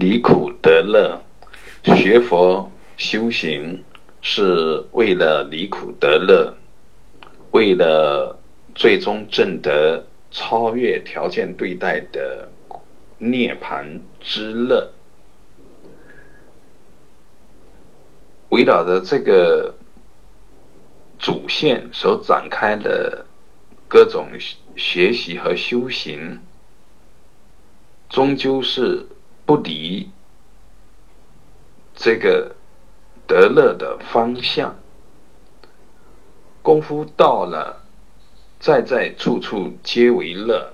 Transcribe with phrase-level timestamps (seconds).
[0.00, 1.20] 离苦得乐，
[1.84, 3.84] 学佛修行
[4.20, 6.56] 是为了离苦得乐，
[7.50, 8.38] 为了
[8.74, 12.48] 最终证得超越条件对待的
[13.18, 14.90] 涅槃之乐。
[18.48, 19.74] 围绕着这个
[21.18, 23.26] 主线所展开的
[23.88, 24.28] 各种
[24.74, 26.40] 学习和修行，
[28.08, 29.06] 终究是。
[29.44, 30.10] 不离
[31.94, 32.56] 这个
[33.26, 34.76] 得乐的方向，
[36.62, 37.84] 功夫到了，
[38.58, 40.72] 在在处处皆为乐，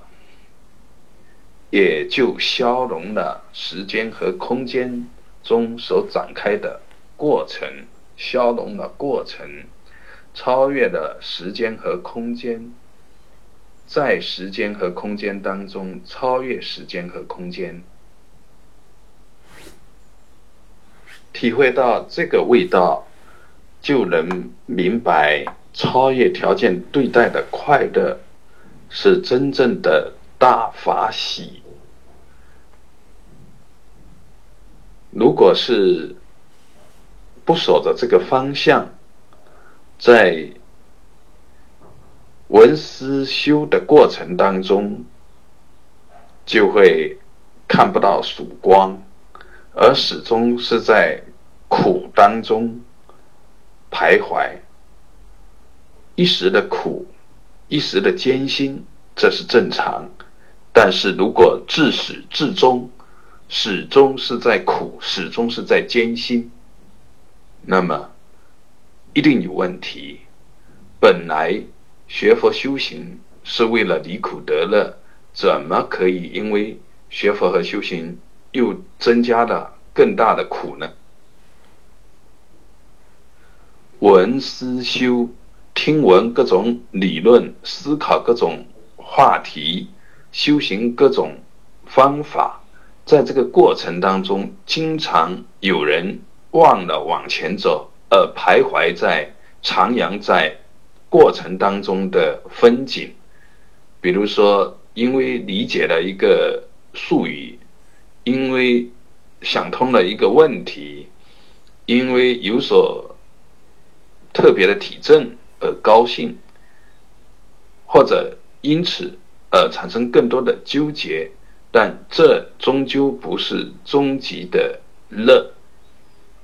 [1.71, 5.09] 也就消融了时间和空间
[5.43, 6.81] 中所展开的
[7.17, 7.69] 过程，
[8.17, 9.65] 消融了过程，
[10.35, 12.73] 超越了时间和空间，
[13.87, 17.83] 在时间和空间当中超越时间和空间。
[21.33, 23.07] 体会到这个味道，
[23.81, 28.19] 就能明白超越条件对待的快乐
[28.91, 31.63] 是真正的大法喜。
[35.11, 36.17] 如果是
[37.45, 38.89] 不守着这个方向，
[39.99, 40.51] 在
[42.49, 45.05] 闻思修的过程当中，
[46.45, 47.19] 就会
[47.69, 49.01] 看不到曙光，
[49.75, 51.23] 而始终是在。
[51.81, 52.81] 苦当中
[53.89, 54.51] 徘徊，
[56.17, 57.07] 一时的苦，
[57.69, 58.85] 一时的艰辛，
[59.15, 60.11] 这是正常。
[60.73, 62.91] 但是如果自始至终，
[63.49, 66.51] 始终是在苦，始终是在艰辛，
[67.63, 68.11] 那么
[69.15, 70.23] 一定有问题。
[71.01, 71.63] 本来
[72.09, 74.99] 学佛修行是为了离苦得乐，
[75.33, 76.77] 怎么可以因为
[77.09, 78.19] 学佛和修行
[78.51, 80.93] 又增加了更大的苦呢？
[84.01, 85.29] 闻思修，
[85.75, 88.65] 听闻各种理论，思考各种
[88.95, 89.89] 话题，
[90.31, 91.35] 修行各种
[91.85, 92.63] 方法，
[93.05, 96.21] 在这个过程当中，经常有人
[96.53, 99.35] 忘了往前走，而徘徊在
[99.65, 100.57] 徜徉在
[101.09, 103.13] 过程当中的风景。
[104.01, 106.63] 比如说，因为理解了一个
[106.93, 107.59] 术语，
[108.23, 108.87] 因为
[109.43, 111.09] 想通了一个问题，
[111.87, 113.17] 因为有所。
[114.33, 116.39] 特别的体证而高兴，
[117.87, 119.19] 或者因此
[119.51, 121.31] 而产生更多的纠结，
[121.71, 125.53] 但这终究不是终极的乐。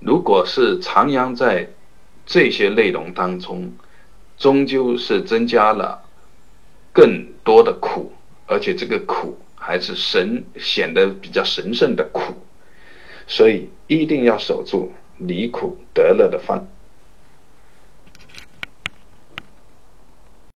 [0.00, 1.70] 如果是徜徉在
[2.26, 3.72] 这些内容当中，
[4.36, 6.02] 终究是增加了
[6.92, 8.12] 更多的苦，
[8.46, 12.34] 而且这个苦还是神显得比较神圣的苦，
[13.26, 16.66] 所以一定要守住离苦得乐的方。